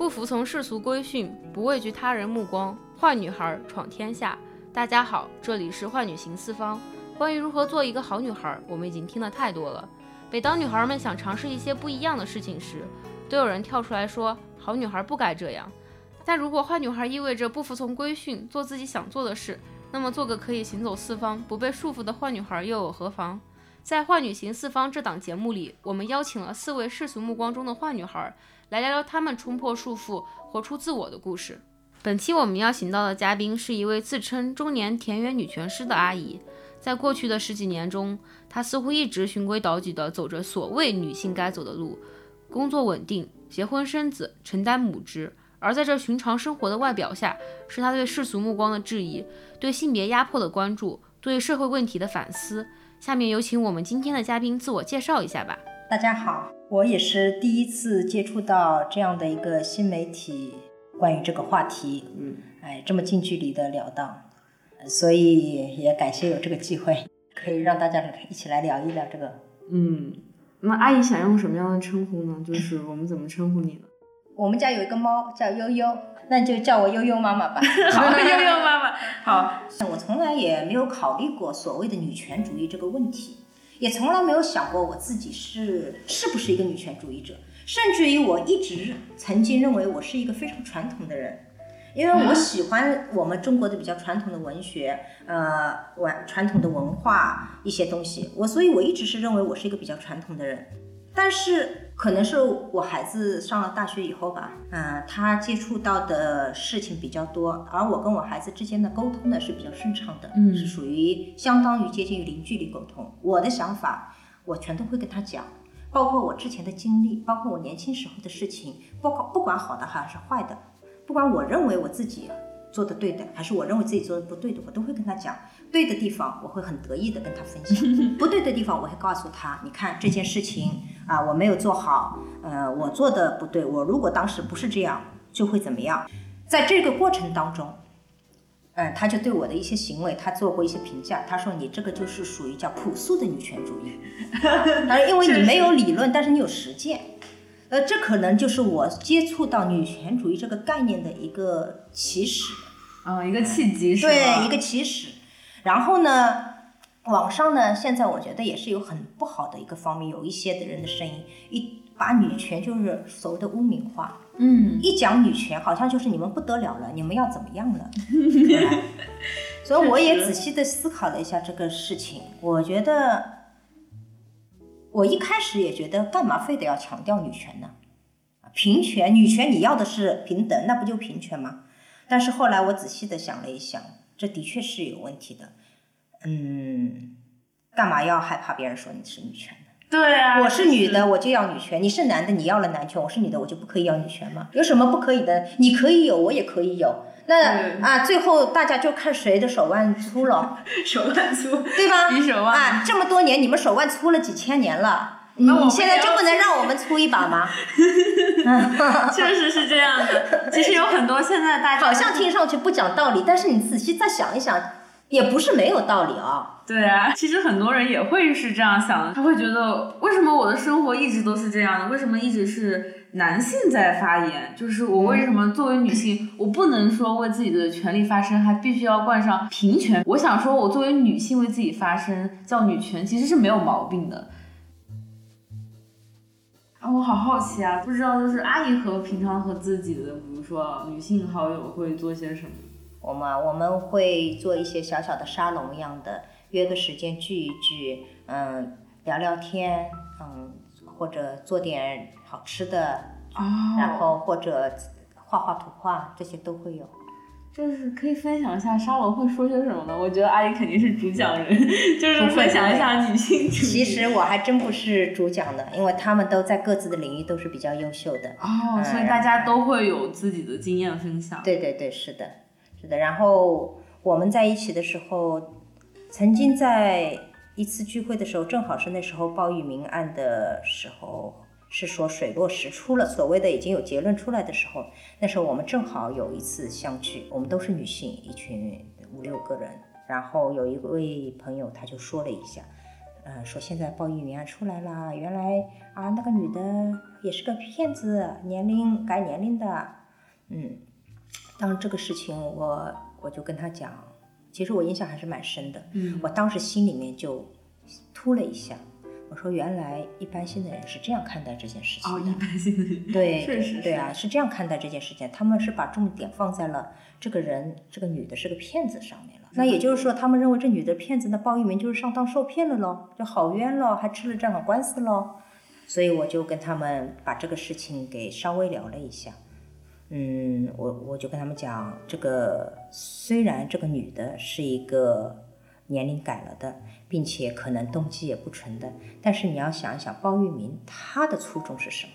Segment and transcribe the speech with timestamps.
[0.00, 4.38] 不服从世俗规训，不畏惧他人目光，坏女孩闯天下。
[4.72, 6.80] 大家好，这里是坏女行四方。
[7.18, 9.86] 关于如何做一个好女孩，我们已经听得太多了。
[10.30, 12.76] 每当女孩们想尝试一些不一样的事情时，
[13.28, 15.70] 都有人跳出来说：“好女孩不该这样。”
[16.24, 19.60] 但如果坏女孩意味着不服从规训，做自己想做的事，
[19.92, 23.38] 那么做个可以行走四方、不被束缚的坏女孩又有何妨？
[23.82, 28.34] 在《坏女行四方》这档节目里，我们邀请了四位世俗目光中的坏女孩。
[28.68, 31.60] 来聊聊她们冲破束缚、活出自我的故事。
[32.02, 36.40] 本期我们邀请到的嘉宾是一位自称中年田园女权师的阿姨。
[36.78, 38.16] 在过去的十几年中，
[38.48, 41.98] 她似乎一直循规蹈矩地走着所谓女性该走的路：
[42.48, 45.34] 工作稳定、结婚生子、承担母职。
[45.58, 49.24] 而在这寻常生活的外表下，是她对世俗目光的质疑、
[49.58, 52.68] 对性别压迫的关注、对社会问题的反思。
[53.00, 55.58] 下面有请我们今天的嘉宾自我介绍一下吧。
[55.88, 56.52] 大家好。
[56.68, 60.52] 我也是第一次接触到这样的一个新媒体，
[60.98, 64.14] 关于这个话题，嗯，哎，这么近距离的聊到，
[64.86, 69.32] 所以也感谢有这个机会， 可以让大家一起来聊一聊这个。
[69.72, 70.12] 嗯，
[70.60, 72.44] 那阿姨想用什么样的称呼呢？
[72.46, 73.80] 就是我们怎么称呼你呢？
[74.36, 75.86] 我们家有一个猫叫悠悠，
[76.30, 77.60] 那就叫我悠悠妈妈吧。
[77.92, 78.92] 好，悠悠妈妈。
[79.24, 83.36] 好，我从来也没有考虑过所谓的女权主义这个问题。
[83.80, 87.34] 也从来没有想过我自己是是不是一个女权主义者，
[87.66, 91.38] 甚至于我一直曾经认为我是一个非常传统的人，
[91.94, 100.66] 因为我喜欢我们中国的比较传统的文学，呃，文传统的文化一些东西，我所以我一直是认为我是一个比较传统的人。
[101.14, 102.40] 但是可能是
[102.72, 113.12] 我孩子上了大学以后吧，嗯，他接触到的事情比较多，而我跟我孩子之间的沟通呢是比较顺畅的，嗯，是属于相当于接近于零距离沟通。
[113.22, 115.44] 我的想法我全都会跟他讲，
[115.90, 120.56] 包括我之前的经历，包括我年轻时候的事情，不管不管好的还是坏的，
[121.06, 122.30] 不管我认为我自己。
[122.72, 125.34] 做的对的，还是我认为自己做的不对的，我都会跟他讲。
[125.72, 127.84] 对的地方，我会很得意的跟他分享；
[128.18, 133.64] 不对的地方，我会告诉他，你看这件事情啊，我没有做好，呃，我做的不对。
[133.64, 135.00] 我如果当时不是这样，
[135.32, 136.06] 就会怎么样？
[136.48, 137.72] 在这个过程当中，
[138.74, 141.24] 嗯，他就对我的一些行为，他做过一些评价。
[141.28, 143.92] 他说你这个就是属于叫朴素的女权主义，
[144.42, 147.00] 他说因为你没有理论，但是你有实践。
[147.68, 152.52] 呃，这可能就是我接触到女权主义这个概念的一个起始，
[153.04, 154.12] 啊，一个契机是吧？
[154.12, 155.19] 对，一个起始。
[155.62, 156.44] 然后呢，
[157.04, 167.90] 网上呢，现在我觉得也是有很不好的一个方面，有一些的人的声音，一把女权就是所谓的污名化，嗯，一讲女权，好像就是你们不得了了，你们要怎么样了？
[169.64, 173.40] 所以我也仔细的思考了一下这个事情，我觉得。
[174.92, 177.70] 我一开始也觉得，干嘛非得要强调女权呢？
[178.52, 181.60] 平权，女权你要的是平等，那不就平权吗？
[182.08, 183.80] 但是后来我仔细的想了一想，
[184.20, 185.52] 这的确是有问题的。
[186.26, 187.16] 嗯，
[187.74, 189.64] 干嘛要害怕别人说你是女权呢？
[189.88, 194.50] 对啊，我是女的，我就要女权；你是男的，你要了男权；我是女的，我就不可以要女权吗？
[194.52, 195.48] 有什么不可以的？
[195.56, 197.06] 你可以有，我也可以有。
[197.28, 202.10] 那啊，最后大家就看谁的手腕粗了，手腕粗，对吧？
[202.10, 207.48] 比手腕啊，这么多年你们手腕粗了几千年了，你现在就不能让我们出一把吗？
[209.14, 210.50] 确实是这样的。
[210.52, 214.60] 其实有很多现在大家好像听上去不讲道理，但是你仔细再想一想，
[215.08, 216.60] 也不是没有道理啊。
[216.66, 221.88] 对啊，其实很多人也会是这样想的，他会觉得为什么我的生活一直都是这样的？
[221.88, 224.54] 为什么一直是男性在发言？
[224.56, 230.02] 就是我为什么作为女性，我不能说为自己的权利发声，还必须要冠上平权？
[230.06, 234.28] 我想说，我作为女性为自己发声叫女权，其实是没有毛病的。
[236.80, 242.50] 啊，我好好奇啊，不知道就是阿姨和平常和自己的，比如说女性好友会做些什么？
[243.02, 246.22] 我们我们会做一些小小的沙龙一样的。
[246.50, 249.90] 约个时间聚一聚，嗯，聊聊天，
[250.20, 250.52] 嗯，
[250.98, 253.00] 或者做点好吃的，
[253.78, 254.72] 然后或者
[255.14, 256.88] 画画图画，这些都会有。
[257.52, 259.98] 就是可以分享一下沙龙会说些什么呢？
[259.98, 261.48] 我觉得阿姨肯定是主讲人，
[262.00, 263.50] 就是分享一下女性。
[263.50, 268.30] 其实我还真不是主讲的，因为他们都在各自的领域都是比较优秀的。
[268.40, 271.42] 哦，所以大家都会有自己的经验分享。
[271.42, 272.24] 对对对，是的，
[272.80, 272.96] 是的。
[272.96, 275.56] 然后我们在一起的时候。
[276.12, 277.16] 曾经在
[277.54, 281.32] 一次聚会的时候，正好是那时候鲍玉明案的时候，
[281.72, 284.84] 是说水落石出了，所谓的已经有结论出来的时候，
[285.20, 288.84] 那时候我们正好有一次相聚，我们都是女性，一群
[289.14, 289.70] 五六个人，
[290.08, 292.62] 然后有一位朋友他就说了一下，
[293.24, 295.64] 呃，说现在鲍玉明案出来了，原来
[295.94, 296.60] 啊那个女的
[297.22, 299.88] 也是个骗子，年龄改年龄的，
[300.48, 300.76] 嗯，
[301.60, 303.92] 当这个事情我我就跟他讲，
[304.50, 306.18] 其实我印象还是蛮深的，嗯。
[306.20, 307.48] 我当时心里面就
[308.12, 308.74] 突了一下，
[309.30, 319.48] 我说原来一般性的人是这样看待这件事情的哦，一般性的人，对，确实对啊，是这样看待这件事情，他们是把重点放在了这个人，这个女的是个骗子上面了。
[319.52, 325.36] 那也就是说，他们认为这女的骗子，那鲍玉明就是上当受骗了喽，就好冤喽，还吃了这场官司喽。
[325.86, 329.32] 所以我就跟他们把这个事情给稍微聊了一下。
[330.08, 335.44] 嗯，我我就跟他们讲，这个虽然这个女的是一个
[335.86, 338.90] 年龄改了的，并且可能动机也不纯的，
[339.20, 342.12] 但是你要想一想，包玉明他的初衷是什么？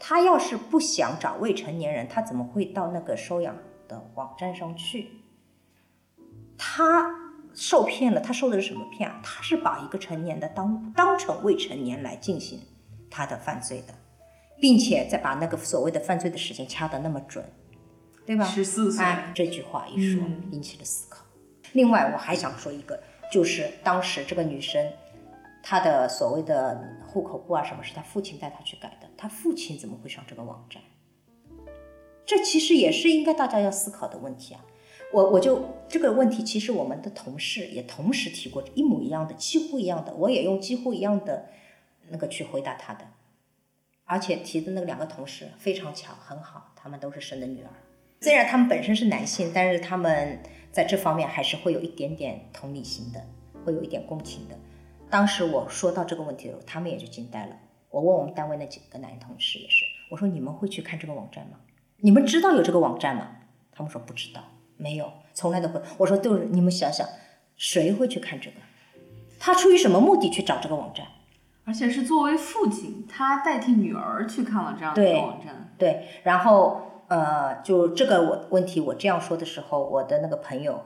[0.00, 3.56] 他要是不想找未成年人，他怎么会到那个收养
[3.86, 5.08] 的网站上去？
[6.58, 7.14] 他
[7.54, 9.20] 受骗了，他受的是什么骗啊？
[9.22, 12.60] 他是把一个成年的当当成未成年来进行
[13.08, 13.94] 他的犯罪的，
[14.60, 17.44] 并且再把那个所谓的犯罪的时间掐得那么准，
[18.26, 18.44] 对吧？
[18.44, 21.24] 十四岁，哎，这句话一说嗯引起了思考。
[21.72, 24.92] 另外，我还想说一个，就是当时这个女生，
[25.62, 29.08] 她的所谓的户口簿啊什么，是她父亲带她去改的。
[29.16, 30.82] 她父亲怎么会上这个网站？
[32.24, 34.64] 这其实也是应该大家要思考的问题啊。
[35.12, 41.46] 我我就这个问题，其实我们的同事也同时提过一模一样的，几乎一样的，我也用几乎一样的
[42.08, 43.06] 那个去回答他的。
[44.04, 47.70] 而且提的那个两个同事非常巧，很好，他们都是生的女儿。
[48.20, 50.40] 虽然他们本身是男性，但是他们
[50.76, 53.18] 在这方面还是会有一点点同理心的，
[53.64, 54.54] 会有一点共情的。
[55.08, 57.56] 当时我说到这个问题的时候，他们也就惊呆了。
[57.88, 61.56] 我问我们单位那几个男同事也是，我说你们会去看这个网站吗？
[62.00, 63.26] 你们知道有这个网站吗？
[63.72, 64.44] 他们说不知道，
[64.76, 65.80] 没有，从来都不。
[65.96, 67.08] 我说都是你们想想，
[67.56, 68.56] 谁会去看这个？
[69.40, 71.06] 他出于什么目的去找这个网站？
[71.64, 80.82] 而且是作为父亲，他代替女儿去看了这样的一对个网站，对，然后呃，就这个我问题我这样说的时候，我的那个朋友，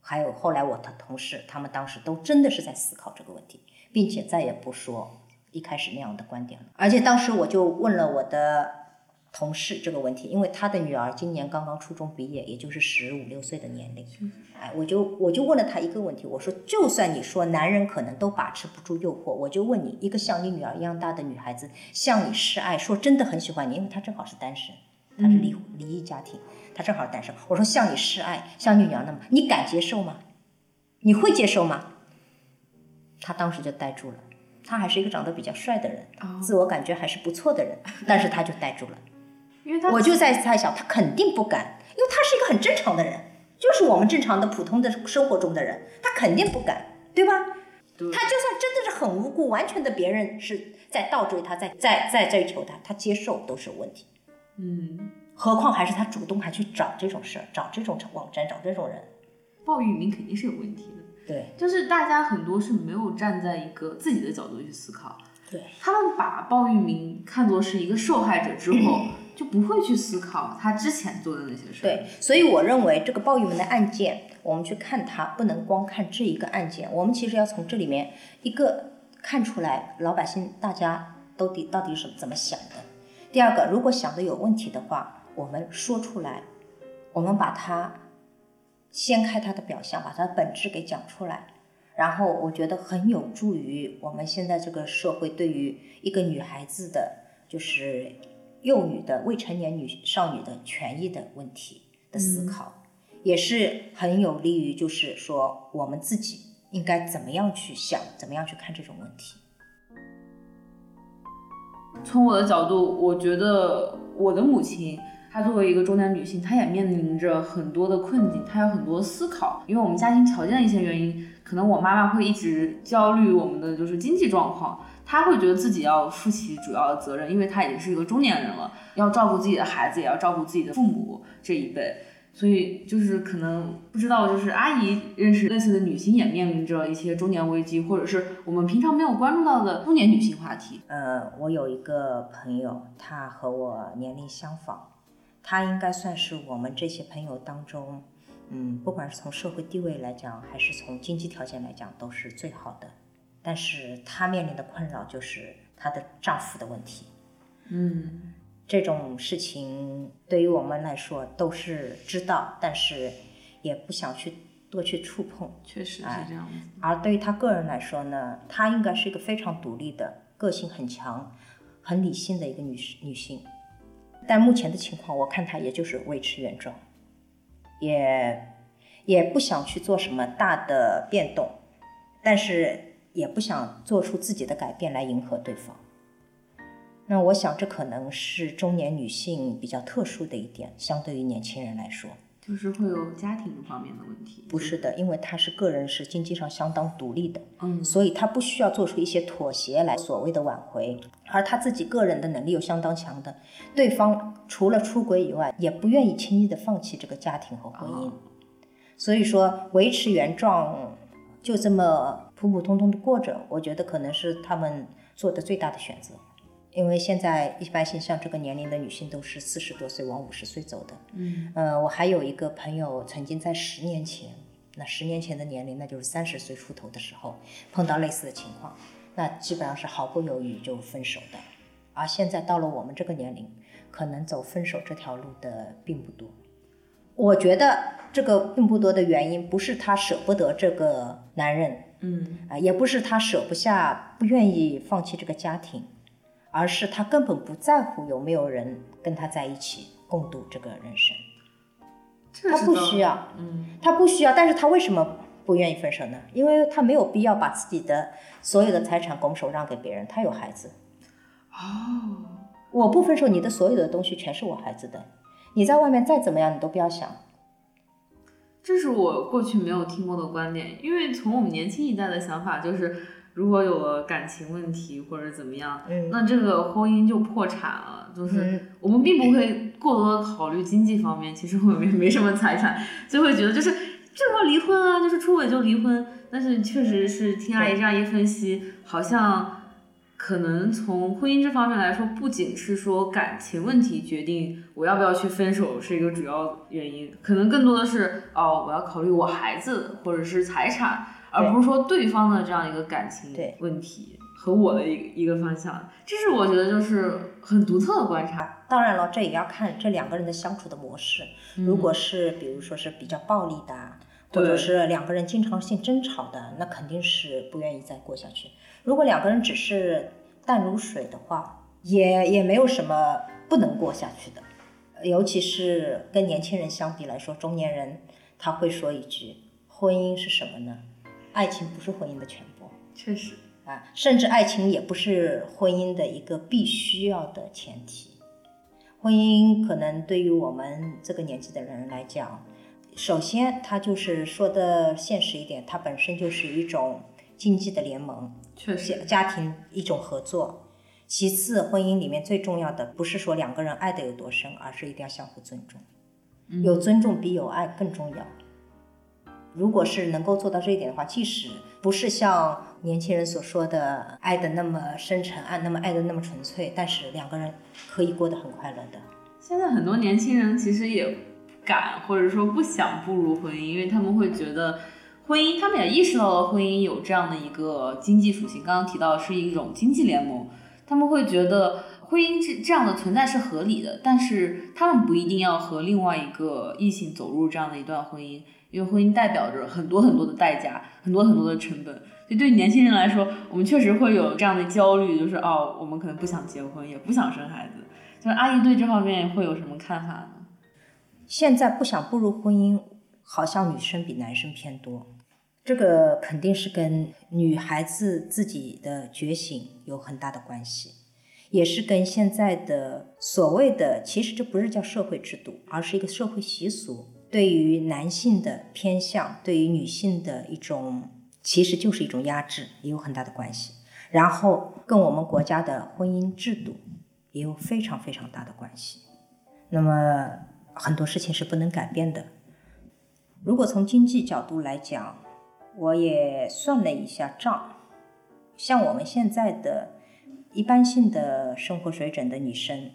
[0.00, 3.60] 还有后来我的同事，他们当时都真的是在思考这个问题，
[3.92, 5.20] 并且再也不说
[5.52, 6.66] 一开始那样的观点了。
[6.76, 8.70] 而且当时我就问了我的
[9.32, 14.04] 同事这个问题，因为他的女儿今年刚刚初中毕业，也就是十五六岁的年龄，
[14.60, 24.74] 哎，我就我就问了他一个问题，我说，就算你说男人可能都把持不住诱惑，我就问你，一个像你女儿一样大的女孩子向你示爱，说真的很喜欢你，因为她正好是单身，
[25.20, 26.40] 她是离离异家庭，
[26.74, 27.34] 他正好单身。
[27.48, 30.18] 我说向你示爱，像你女娘那么，你敢接受吗？
[31.00, 31.92] 你会接受吗？
[33.20, 34.16] 他当时就呆住了。
[34.64, 38.98] 他还是一个长得比较帅的人，哦自我感觉还是不错的人， 但是他就呆住了。
[39.64, 43.20] 因为他我就在猜想，他肯定不敢，因为他是一个很正常的人，
[43.58, 47.32] 就是我们正常的普通的生活中的人，他肯定不敢，对吧？
[47.96, 54.06] 对他就算真的是很无辜，完全的别人是在倒追他，在在在追求他，他接受都是有问题。
[54.56, 58.96] 嗯，何况还是他主动还去找这种事儿，找这种网站，找这种人。
[59.64, 65.16] 鲍玉明肯定是有问题的，对就是大家很多是没有站在一个自己的角度去思考，
[65.50, 69.06] 对，他们把鲍玉明看作是一个受害者之后，
[69.36, 71.82] 就不会去思考他之前做的那些事。
[71.82, 78.12] 对，所以我认为这个鲍玉明的案件，我们去看它，不能光看这一个案件，我们其实要从这里面
[78.42, 78.92] 一个
[79.22, 82.76] 看出来老百姓大家都底到底是怎么想的。
[83.32, 86.42] 第二个，如果想的有问题的话，我们说出来，
[87.12, 87.94] 我们把它
[88.90, 91.46] 掀开它的表象，把它的本质给讲出来。
[91.94, 97.18] 然后我觉得很有助于我们现在这个社会对于一个女孩子的，
[97.48, 98.10] 就是
[98.62, 102.82] 幼女的未成年女少女的权益的问题的思考，
[103.22, 106.40] 也是很有利于就是说我们自己
[106.72, 109.39] 应该怎么样去想，怎么样去看这种问题。
[112.02, 114.98] 从我的角度，我觉得我的母亲，
[115.30, 119.62] 她作为一个中年女性，她也面临着很多的困境，她有很多思考。
[119.66, 131.94] 因为我们家庭条件的一些原因，可能我妈妈会一直焦虑我们的就是经济状况，她会觉得自己要负起主要的责任，因为她已经是一个中年人了，要照顾自己的孩子，也要照顾自己的父母这一辈。
[132.32, 140.80] 所以就是可能不知道，就是阿姨认识类似的女性也面临着一些中年危机，或者是我们平常没有关注到的中年女性话题。
[140.86, 144.92] 呃，我有一个朋友，她和我年龄相仿，
[145.42, 148.02] 她应该算是我们这些朋友当中，
[148.48, 152.88] 嗯，不管是从社会地位来讲，还是从经济条件来讲，都是最好的。
[153.42, 157.06] 但是她面临的困扰就是她的丈夫的问题。
[157.68, 158.32] 嗯。
[158.70, 163.10] 这种事情对于我们来说都是知道，但是
[163.62, 164.32] 也不想去
[164.70, 165.50] 多去触碰。
[165.64, 166.52] 确实是这样子。
[166.80, 171.36] 而对于他个人来说呢，她应该是一个非常独立的、个性很强、
[171.82, 173.42] 很理性的一个女女性。
[174.28, 176.72] 但目前的情况，我看她也就是维持原状，
[177.80, 178.54] 也
[179.04, 181.50] 也不想去做什么大的变动，
[182.22, 182.78] 但是
[183.14, 185.74] 也不想做出自己的改变来迎合对方。
[187.10, 192.08] 那我想，这可能是中年女性比较特殊的一点，相对于年轻人来说。
[192.40, 194.44] 就是会有家庭方面的问题。
[194.48, 201.00] 不是的，因为她是个人，是经济上相当独立的，嗯，所以她不需要做出一些妥协来所谓的挽回，
[201.32, 203.34] 而她自己个人的能力又相当强的，
[203.74, 208.12] 对方除了出轨以外，也不愿意轻易的放弃这个家庭和婚姻，
[208.96, 210.96] 所以说维持原状，
[211.42, 214.86] 就这么普普通通的过着，我觉得可能是他们
[215.16, 216.14] 做的最大的选择。
[216.72, 224.30] 因为现在一般性像这个年龄的女性都是四十多岁往五十岁走的，嗯，呃，我还有一个朋友曾经在十年前，
[224.76, 227.36] 那十年前的年龄，那就是三十岁出头的时候
[227.72, 228.76] 碰到类似的情况，
[229.16, 231.38] 那基本上是毫不犹豫就分手的，
[231.92, 233.50] 而现在到了我们这个年龄，
[233.90, 236.28] 可能走分手这条路的并不多。
[237.16, 245.84] 我觉得这个并不多的原因，不是她舍不得这个男人，嗯，啊，也不是她舍不下，不愿意放弃这个家庭。
[246.52, 251.16] 而是他根本不在乎有没有人跟他在一起共度这个人生，
[252.50, 254.32] 他不需要，嗯，他不需要。
[254.34, 256.18] 但是他为什么不愿意分手呢？
[256.32, 258.10] 因为他没有必要把自己的
[258.42, 260.72] 所有的财产拱手让给别人，他有孩子。
[261.52, 262.26] 哦，
[262.72, 265.04] 我不分手，你的所有的东西全是我孩子的。
[265.54, 267.08] 你在外面再怎么样，你都不要想。
[268.62, 273.19] 这是我过去没有听过的观点，因为从我们年轻一代的想法就是。
[273.34, 278.10] 如果有了感情问题或者怎么样，那这个婚姻就破产了。
[278.14, 286.04] 就是我们并不会过多的考虑经济方面，其实我们也没什么财产，就会觉得就是就要离婚啊，就是出轨就离婚。
[286.28, 289.62] 但是确实是听阿姨这样一分析，好像
[290.16, 301.06] 可能从婚姻这方面来说，不仅是说感情问题决定我要不要去分手是一个主要原因，可能更多的是哦，我要考虑我孩子或者是财产。
[301.30, 308.64] 而不是说对方的这样一个感情问题和我的一一个方向，这是我觉得就是很独特的观察。
[308.68, 311.24] 当然了，这也要看这两个人的相处的模式。
[311.56, 313.74] 如果是比如说是比较暴力的，
[314.32, 318.48] 或者是两个人经常性争吵的，那肯定是不愿意再过下去。
[318.84, 320.10] 如果两个人只是
[320.46, 324.42] 淡如水的话，也也没有什么不能过下去的。
[325.02, 328.02] 尤其是跟年轻人相比来说，中年人
[328.38, 329.36] 他会说一句
[329.68, 330.78] ：“婚姻是什么呢？”
[331.32, 333.34] 爱情不是婚姻的全部，确实
[333.64, 338.10] 啊，甚至爱情也不是婚姻的一个必须要的前提。
[339.00, 342.44] 婚姻可能对于我们这个年纪的人来讲，
[342.96, 347.00] 首先它就是说的现实一点，它本身就是一种
[347.36, 350.66] 经济的联盟，确实家庭一种合作。
[351.06, 355.80] 其次，婚姻里面最重要的不是说两个人爱的有多深，而是一定要相互尊重，
[356.62, 358.26] 有尊重比有爱更重要。
[359.54, 361.48] 如果是能够做到这一点的话，即使
[361.82, 367.52] 不是像年轻人所说的爱的那么深沉，爱那么爱的那么纯粹，但是两个人
[367.90, 368.98] 可以过得很快乐的。
[369.40, 371.16] 现在很多年轻人其实也
[371.64, 374.78] 敢或者说不想步入婚姻，因为他们会觉得
[375.26, 378.62] 婚姻，他们也意识到了婚姻有这样的一个经济属性。
[378.62, 380.48] 刚刚提到是一种经济联盟，
[380.86, 388.42] 他们会觉得婚姻这这样的存在是合理的，但是他们不一定要和另外一个异性走入这样的一段婚姻。
[388.72, 397.82] 因为婚姻代表着很多很多的代价，很多很多的成本，所以对年轻人来说，我们确实会有这样的焦虑，就是哦，我们可能不想结婚，也不想生孩子。
[398.20, 400.46] 就是阿姨对这方面会有什么看法呢？
[401.26, 402.80] 现在不想步入婚姻，
[403.24, 405.16] 好像女生比男生偏多，
[405.64, 410.90] 这个肯定是跟女孩子自己的觉醒有很大的关系，
[411.50, 417.06] 也是跟现在的所谓的，其实这不是叫社会制度，而是一个社会习俗。
[417.30, 421.08] 对于男性的偏向，对于女性的一种，
[421.42, 423.72] 其实就是一种压制，也有很大的关系。
[424.10, 426.74] 然后跟我们国家的婚姻制度
[427.30, 429.00] 也有非常非常大的关系。
[429.68, 430.28] 那么
[430.74, 432.24] 很多事情是不能改变的。
[433.44, 435.16] 如果从经济角度来讲，
[435.76, 437.76] 我也算了一下账，
[438.56, 439.99] 像我们现在的
[440.52, 442.92] 一般性的生活水准的女生。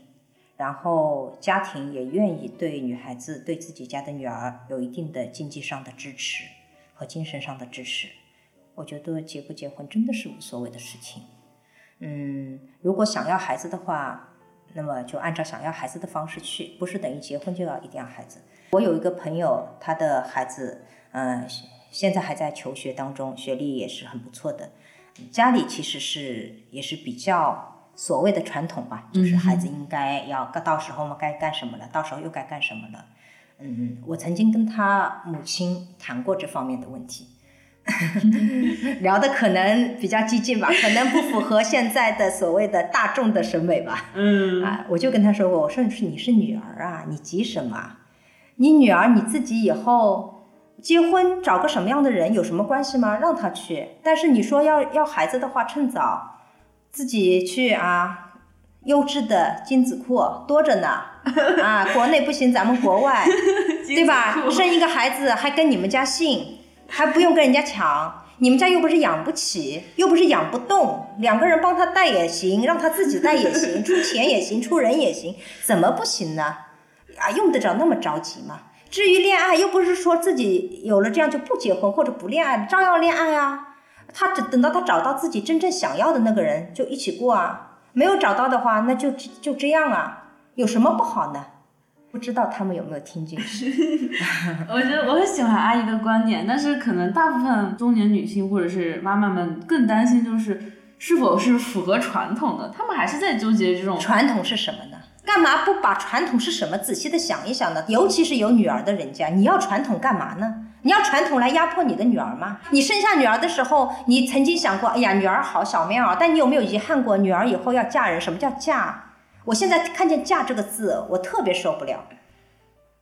[0.58, 6.46] 然后家庭也愿意对女孩子、对自己家的女儿有一定的经济上的支持
[6.94, 8.08] 和精神上的支持。
[8.74, 11.24] 我觉得结不结婚真的是无所谓的事情。
[12.00, 14.30] 嗯，如果想要孩子的话，
[14.74, 18.40] 那么就按照想要孩子的方式去，不是等于结婚就要一定要孩子。
[18.72, 21.46] 我有一个朋友，他的孩子，嗯，
[21.92, 24.72] 现在还在求学当中，学历也是很不错的。
[25.32, 33.06] 家里其实是也是比较所谓的传统吧，就是孩子应该要到时候嘛该干什么了，到时候又该干什么了。
[33.60, 37.28] 嗯，我曾经跟他母亲谈过这方面的问题。
[39.02, 44.10] 聊的可能比较激进吧，可能不符合现在的所谓的大众的审美吧。
[44.16, 47.98] 嗯，啊，我就跟他说过，我说是你是女儿啊，你急什么？
[48.56, 50.35] 你女儿你自己以后
[50.82, 53.18] 结婚找个什么样的人有什么关系吗？
[53.20, 53.90] 让他去。
[54.04, 56.40] 但是你说要要孩子的话，趁早
[56.92, 58.34] 自己去啊，
[58.84, 60.88] 优质的精子库多着呢。
[61.64, 63.26] 啊， 国内不行，咱们国外，
[63.88, 64.38] 对吧？
[64.52, 66.60] 生一个孩子还跟你们家姓。
[66.88, 76.44] 还不用跟人家抢，你们家又不是养不起，又不是养不动，两个人帮他带也行，让他自己带也行， 出钱也行，出人也行，怎么不行呢？
[77.18, 78.60] 啊，用得着那么着急吗？
[78.90, 83.76] 至于恋爱，又不是说自己有了这样就不结婚或者不恋爱，照样恋爱啊。
[84.14, 87.78] 他只等到他找到自己真正想要的那个人，就一起过啊。
[87.94, 91.46] 没有找到的话，那就就这样啊，有什么不好呢？
[92.12, 94.12] 不知道他们有没有听进去？
[94.74, 104.98] 我觉得我很喜欢阿姨的观点，但是可能大部分中年女性或者是妈妈们更担心，就是是否是符合传统的，他们还是在纠结这种传统是什么呢？
[105.26, 107.84] 干嘛不把传统是什么仔细的想一想呢？
[107.88, 110.68] 尤其是有女儿的人家，你要传统干嘛呢？
[110.84, 112.60] 你要传统来压迫你的女儿吗？
[112.70, 118.22] 你生下女儿的时候，你曾经想过，哎呀，女儿好小棉袄，但你有没有遗憾过，女儿以后要嫁人？
[118.22, 119.14] 什么叫嫁？
[119.46, 122.04] 我现在看见“嫁”这个字，我特别受不了。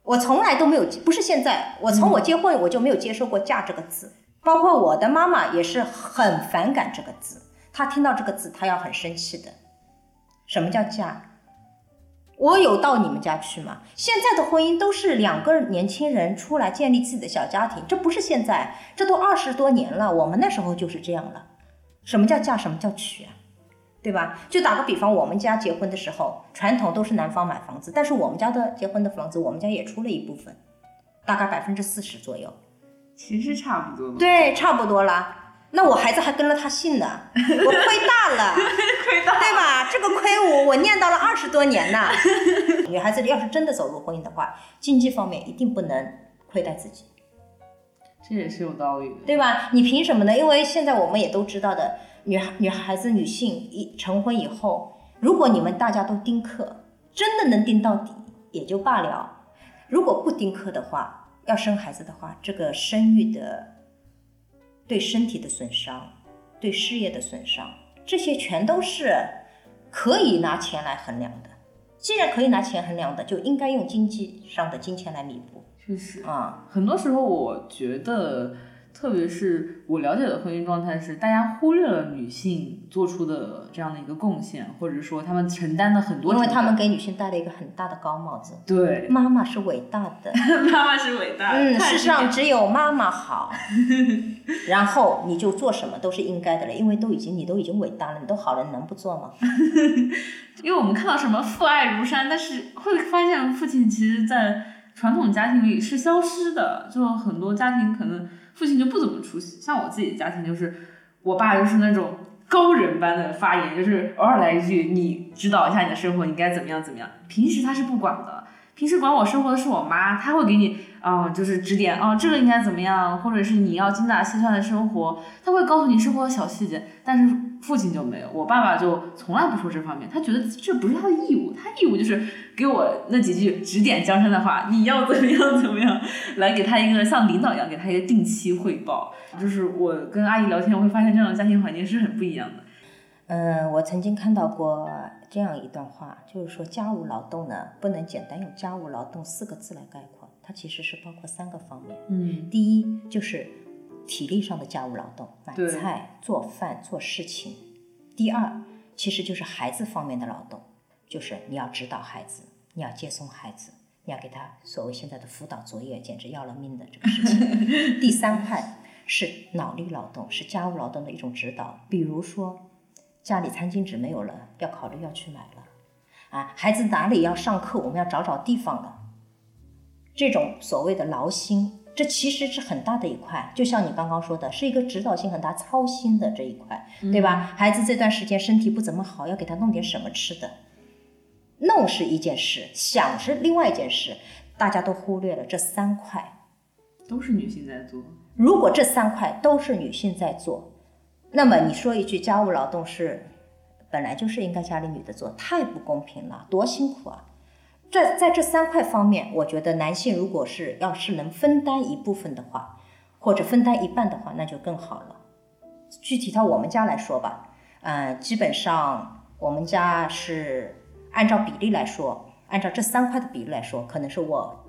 [0.03, 4.13] 我从来都没有，不是现在，我从我结婚我就没有接受过“嫁”这个字。
[4.43, 9.51] 包括我的妈妈也是很反感这个字，她听到这个字，她要很生气的。
[10.45, 11.21] 什么叫嫁？
[12.43, 13.77] 我有到你们家去吗？
[13.95, 20.13] 现在的婚姻都是两个年轻人出来建立自己的小家庭，这不是现在，这都二十多年了。
[20.13, 21.45] 我们那时候就是这样了。
[22.03, 22.57] 什么叫嫁？
[22.57, 23.31] 什么叫娶啊？
[24.01, 24.37] 对吧？
[24.49, 30.53] 就打个比方，我们家结婚的时候，传统都是男方买房子，但是我们家的结婚的房子，我们家也出了一部分，
[31.25, 32.53] 大概百分之四十左右，
[33.15, 34.19] 其实差不多。
[34.19, 35.37] 对，差不多了。
[35.71, 38.53] 那我孩子还跟了他姓呢，我亏大了，
[39.07, 39.89] 亏大，对吧？
[39.89, 40.29] 这个亏
[40.63, 42.09] 我我念叨了二十多年呢。
[42.89, 46.13] 女孩子要是真的走入婚姻的话，经济方面一定不能
[46.47, 47.05] 亏待自己，
[48.27, 49.69] 这也是有道理的，对吧？
[49.73, 50.37] 你凭什么呢？
[50.37, 51.97] 因为现在我们也都知道的。
[52.25, 58.13] 女孩、女孩子、女性一成婚以后，如果你们大家都丁克，真的能丁到底
[58.51, 59.29] 也就罢了；
[59.89, 63.67] 如果不丁克的话，要生孩子的话，这个生育的
[64.87, 66.13] 对身体的损伤、
[66.61, 67.69] 对事业的损伤，
[68.05, 69.13] 这些全都是
[69.93, 71.49] 可以拿钱来衡量的。
[71.97, 75.63] 既然可以拿钱衡量的，就应该用经济上的金钱来弥补。
[75.79, 78.53] 确实啊，很多时候我觉得。
[78.93, 88.53] 特别是我了解的婚姻状态是，大家忽略了女性做出的这样的一个贡献，或者说他们承担的很多，因为他们给女性戴了一个很大的高帽子。
[88.65, 90.31] 对，妈妈是伟大的，
[90.71, 91.59] 妈妈是伟大的。
[91.59, 93.51] 嗯，世上只有妈妈好。
[94.69, 99.31] 然后你就做什么都是应该的了，因为都已经你都已经伟大了，你都好了，你能不做吗？
[100.61, 108.29] 因为我们看到什么父爱如山，但是会发现父亲其实，在传统家庭里是消失的，就很多家庭可能。
[108.53, 110.73] 父亲就不怎么出席，像我自己的家庭，就是
[111.21, 117.09] 我爸就是那种高人般的发言，就是偶尔来一句，你指导一下你的生活，你该怎么样怎么样。
[117.27, 118.43] 平时他是不管的，
[118.75, 127.35] 平时管我生活的是我妈，他会给你，嗯，就是指点，哦，这个应该怎么样，或者是你要精打细算的生活，他会告诉你生活的小细节，但是。
[127.63, 132.21] 父亲就没有，我爸爸就从来不说这方面，他觉得这不是他的义务，他义务就是
[132.57, 136.01] 给我那几句指点江山的话，你要怎么样怎么样，
[136.35, 139.13] 来给他一个像领导一样给他一个定期汇报。
[139.39, 142.63] 就是我跟阿姨聊天，我会发现这样的家庭环境是很不一样的。
[143.27, 144.89] 嗯，我曾经看到过
[145.29, 151.97] 这样一段话，就是说家务劳动呢，不能简单用家务劳动四个字来概括，它其实是包括三个方面。
[152.09, 153.49] 嗯，第一就是。
[154.05, 157.55] 体力上的家务劳动，买菜、做饭、做事情。
[158.17, 158.61] 第二，
[158.97, 160.61] 其实就是孩子方面的劳动，
[161.07, 163.71] 就是你要指导孩子，你要接送孩子，
[164.03, 167.39] 你要给他所谓现在的辅导作业，简直要了命的这个事情。
[168.01, 172.69] 第三块是脑力劳动，是家务劳动的一种指导，比如说
[173.23, 175.63] 家里餐巾纸没有了，要考虑要去买了。
[176.29, 178.99] 啊，孩子哪里要上课，我们要找找地方了。
[180.15, 181.79] 这种所谓的劳心。
[181.95, 187.53] 这其实是很大的一块，就像你刚刚说的，是一个指导性很大、操心的这一块，对吧？
[187.55, 190.49] 孩子这段时间身体不怎么好，要给他弄点什么吃的。
[191.59, 194.17] 弄是一件事，想是另外一件事，
[194.57, 196.39] 大家都忽略了这三块。
[197.07, 198.01] 都是女性在做。
[198.35, 200.71] 如果这三块都是女性在做，
[201.31, 203.27] 那么你说一句家务劳动是
[203.91, 207.23] 本来就是应该家里女的做，太不公平了，多辛苦啊！
[207.93, 212.79] 在在这三块方面，我觉得男性如果是要是能分担一部分的话，
[213.19, 215.17] 或者分担一半的话，那就更好了。
[216.01, 217.49] 具体到我们家来说吧，
[217.81, 220.75] 嗯，基本上我们家是
[221.11, 224.65] 按照比例来说，按照这三块的比例来说，可能是我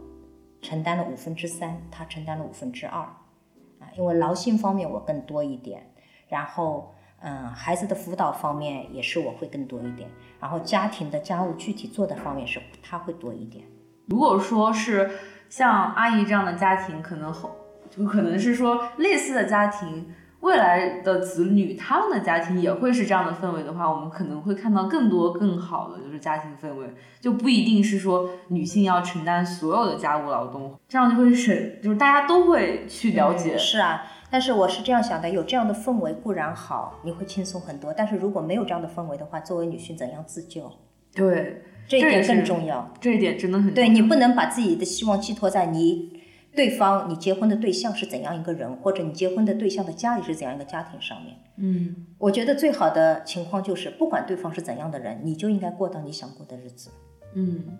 [0.60, 5.90] 承担了五分之三，他承担了五分之二，啊，因为劳性方面我更多一点，
[6.28, 6.93] 然后
[7.24, 10.08] 嗯，孩子的辅导方面也是我会更多一点，
[10.38, 13.64] 然后家庭的家务具体做的方面是他会多一点。
[14.06, 15.10] 如果说是
[15.48, 17.56] 像阿姨这样的家庭，可能后
[17.90, 20.12] 就可能是说类似的家庭。
[20.40, 26.86] 未来的子女，他们的家庭也会是这样的氛围的话，我们可能会看到更多更好的就是家庭氛围，
[27.18, 33.56] 就不一定是说女性要承担所有的家务劳动，这样就会省，就是大家都会去了解。
[33.56, 34.02] 是啊，
[34.34, 37.94] 但是我是这样想的，有这样的氛围固然好，你会轻松很多。
[37.94, 40.68] 但是如果没有这样的氛围的话，作为女性怎样自救？
[41.14, 42.92] 对，这一点更重要。
[43.00, 46.20] 这一点真的很对你不能把自己的希望寄托在你。
[46.52, 51.36] 对方，你结婚的对象是怎样一个人，或者你结婚的对象的家里是怎样一个家庭上面？
[51.58, 56.90] 嗯，我觉得最好的情况就是，不管对方是怎样的人，你就应该过到你想过的日子。
[57.34, 57.78] 嗯，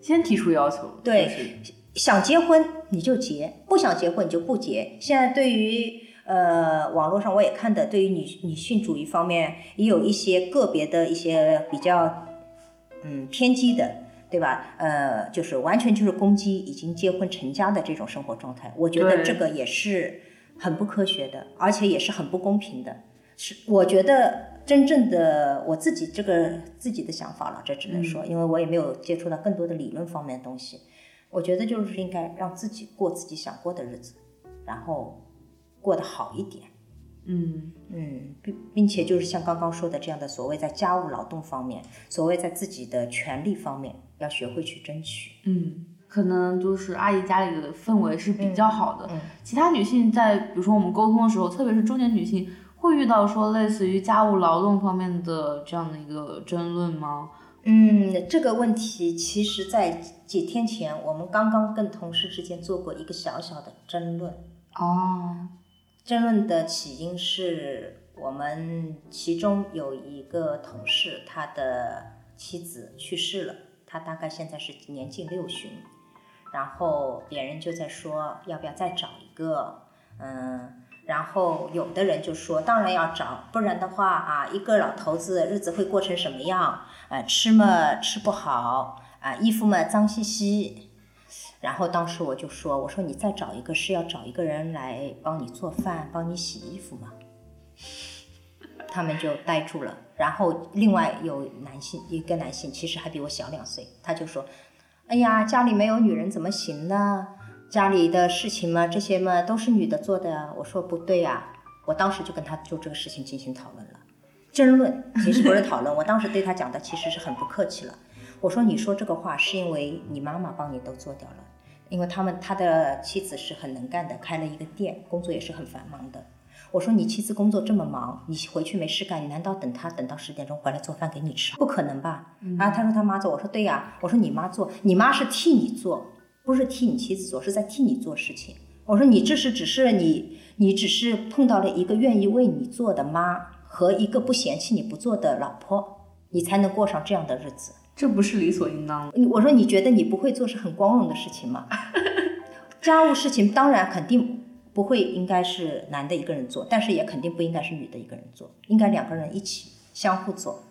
[0.00, 0.88] 先提出要求。
[1.02, 1.58] 对，
[1.96, 4.92] 想结婚你就结，不想结婚你就不结。
[5.00, 12.26] 现在对于呃网络上我也看的，对于女女性主义方面也有一些个别的一些比较
[13.02, 14.06] 嗯偏激的。
[14.28, 14.74] 对吧？
[14.76, 20.20] 呃，就是完全就是攻击已经结婚成家的这种生活状态，我觉得这个也是
[20.58, 22.94] 很不科学的，而且也是很不公平的。
[23.36, 30.80] 是，我觉得真正的我自己这个自己的想法了，这只能说，因为我也没有接触到更多的理论方面的东西。
[31.30, 34.14] 我觉得就是应该让自己过自己想过的日子，
[34.64, 35.22] 然后
[35.80, 36.64] 过得好一点。
[37.28, 45.32] 嗯嗯，并并且就是像刚刚说的这样的，所谓在家务劳动方面，所谓在自己的权利方面，要学会去争取。
[45.44, 49.08] 嗯，可能就是阿姨家里的氛围是比较好的。
[49.10, 57.30] 嗯，其他女性在比如说我们沟通的时候，特别是中年女性，会遇到说类似于家务劳动方面的这样的一个争论吗？
[57.68, 64.32] 嗯，这个问题其实，在几天前我们刚刚跟同事之间做过一个小小的争论。
[64.76, 65.48] 哦。
[66.04, 75.72] 争论的起因是我们其中有一个同事，他的妻子去世了，他大概现在是年近六旬，
[76.52, 79.82] 然后别人就在说要不要再找一个，
[80.20, 86.80] 嗯，然后有的人就说当然要找，不然的话啊，一个老头子日子会过成什么样？
[87.08, 90.90] 呃，吃嘛吃不好，啊，衣服嘛脏兮兮。
[91.60, 97.12] 然后当时我就说：“我说你再找一个是要找一个人来帮你做饭、帮你洗衣服吗？”
[98.88, 99.96] 他们就呆住了。
[100.16, 104.44] 然后另外有男性一个男性，其实还比我小两岁，他就说
[105.08, 107.26] ：“哎呀，家里没有女人怎么行呢？
[107.70, 111.48] 家里的事情嘛，这些嘛都是女的做的呀。”我说：“不对呀。”
[111.86, 114.00] 我当时就跟他就这个事情进行讨论了，
[114.52, 115.94] 争论其实不是讨论。
[115.94, 117.94] 我当时对他讲的其实是很不客气了。
[118.40, 121.36] 我说：“你说这个话是因为你妈妈帮你都做掉了。”
[121.88, 126.26] 因为他们他的妻子是很能干的，开了一个店，工作也是很繁忙的。
[126.72, 131.56] 我说你妻子工作这么忙，你回去没事干，你难道等他等到十点钟回来做饭给你吃？
[131.56, 132.32] 不可能吧？
[132.58, 136.04] 啊，他说他妈做，我说对呀，我说你妈做，你妈是替你做，
[136.46, 138.54] 不是替你妻子做，是在替你做事情。
[138.84, 147.72] 我说你这是只是你你只是碰到了一个愿意为你做的妈和一个不嫌弃你不做的老婆，你才能过上这样的日子。
[147.96, 149.28] 这不是理所应当的。
[149.30, 151.66] 我说你觉得你不会做是很光荣的事情吗？
[152.80, 160.62] 家务事情当然肯定不会应该是男的一个人做，但是也肯定不应该是女的一个人做，应该两个人一起相互做。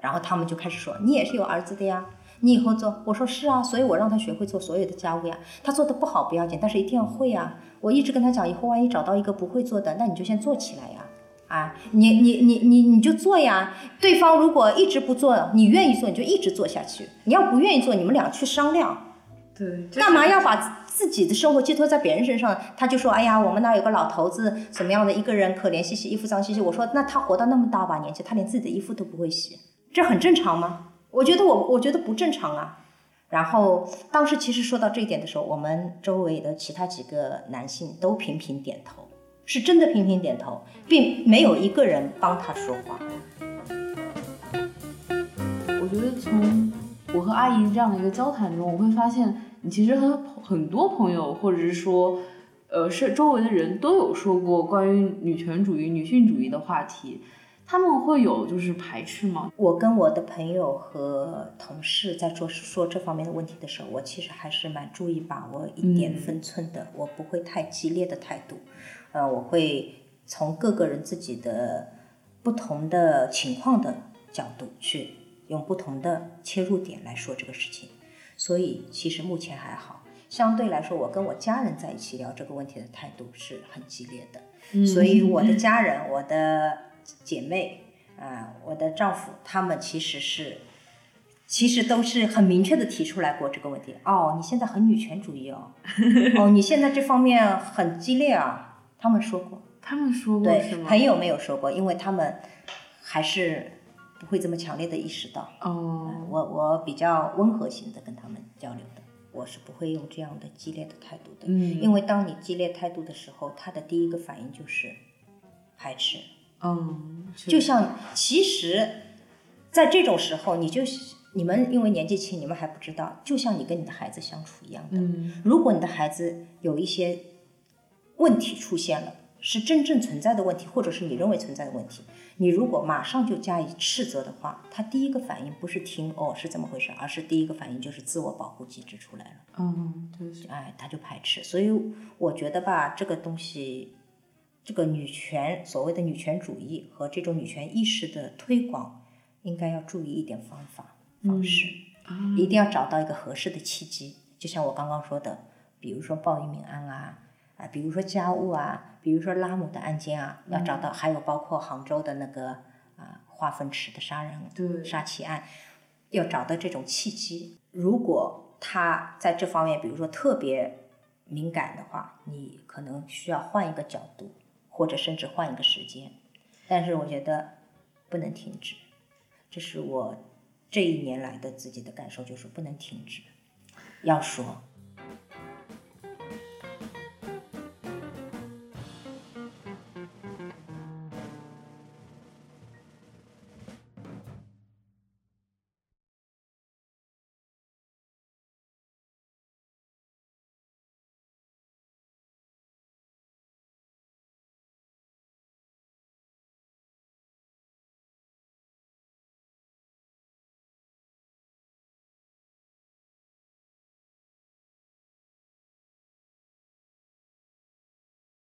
[0.00, 2.06] 然后他们就开始说：“你也是有儿子的呀，
[2.40, 5.38] 你以后做。”我说：“是啊，所以我让他学会做所有的家务呀。
[5.62, 7.56] 他做的不好不要紧，但是一定要会啊。
[7.80, 11.04] 我一直跟他讲，以后万一找到一个不会做的，那你就先做起来呀。”
[11.48, 13.74] 啊，你你你你你就做呀！
[14.00, 17.08] 对方如果一直不做，你愿意做你就一直做下去。
[17.24, 18.96] 你要不愿意做，你们俩去商量。
[19.58, 22.56] 对，干嘛要把自己的生活寄托在别人身上？
[22.76, 29.58] 他就说：“哎呀，我们那有个老头子，什么样的一个人，可怜兮兮，衣服脏兮兮。”我说：“那他活到那么大把年纪，他连自己的衣服都不会洗，
[29.92, 32.78] 这很正常吗？”我觉得我我觉得不正常啊。
[33.28, 39.08] 然后当时其实说到这一点的时候，我们周围的其他几个男性都频频点头。
[39.46, 43.00] 是真的频频点头，并没有一个人帮他说话。
[45.66, 46.72] 我觉得从
[47.12, 52.20] 我和阿姨这样的一个交谈中，我会发现你其实和很多朋友，或者是说，
[52.68, 57.20] 呃，是周围的人都有说过关于女权主义、女性主义的话题。
[57.70, 59.52] 他们会有就是排斥吗？
[59.54, 68.58] 我跟我的朋友和同事在说说这方面的问题的时候，我其实还是蛮注意把握一点分寸的，我不会太激烈的态度，
[69.12, 69.94] 呃，我会
[70.26, 71.92] 从各个人自己的
[72.42, 73.94] 不同的情况的
[74.32, 75.10] 角度去
[75.46, 77.90] 用不同的切入点来说这个事情，
[78.36, 86.89] 所以其实目前还好，相对来说，我跟我家人在一起聊这个问题的态度是很激烈的，所以我的家人，我的。
[87.24, 87.84] 姐妹
[88.18, 90.58] 啊，我的丈夫，他们其实是，
[91.46, 93.94] 其实都是很明确的提出来过这个问题。
[94.04, 95.72] 哦，你现在很女权主义哦，
[96.36, 102.40] 哦，你现在这方面很激烈啊，他们说过，他们说过对，朋友没有说过，因为他们
[103.02, 103.72] 还是
[104.18, 105.50] 不会这么强烈的意识到。
[105.62, 111.46] 哦，我我比较温和型的跟他们交流的，我是不会用这样的激烈的态度的。
[111.46, 114.94] 嗯，因为当你激烈态度的时候，他的第一个反应就是
[115.78, 116.18] 排斥。
[116.62, 118.90] 嗯，就像其实，
[119.70, 120.82] 在这种时候，你就
[121.32, 124.98] 你们因为年纪轻，你们还不知道，就像你跟你的孩子相处一样的。
[124.98, 127.18] 嗯，如果你的孩子有一些
[128.16, 132.02] 问题出现了，是真正存在的问题，或者是你认为存在的问题，
[132.36, 139.30] 你如果马上就加以斥责的话，他第一个反应不是听哦是怎么回事，而是第一个反应就是自我保护机制出来了。
[139.58, 141.42] 嗯，对，哎，他就排斥。
[141.42, 141.70] 所以
[142.18, 143.94] 我觉得吧，这个东西。
[144.62, 149.04] 这个女权所谓的女权主义和这种女权意识的推广，
[149.42, 151.66] 应该要注意一点方法方式，
[152.36, 154.16] 一定要找到一个合适的契机。
[154.38, 155.46] 就像我刚刚说的，
[155.80, 157.18] 比如说鲍玉敏案啊，
[157.56, 162.48] 啊，比如说家务啊，比如说拉姆的案件啊，要找到，还有包括杭州的那个
[162.96, 165.44] 啊化粪池的杀人杀妻案，
[166.10, 167.58] 要找到这种契机。
[167.70, 170.78] 如果他在这方面，比如说特别
[171.24, 174.32] 敏感的话，你可能需要换一个角度。
[174.70, 176.12] 或者甚至换一个时间，
[176.66, 177.58] 但是我觉得
[178.08, 178.76] 不能停止，
[179.50, 180.24] 这是我
[180.70, 183.20] 这一年来的自己的感受，就是不能停止，
[184.04, 184.62] 要说。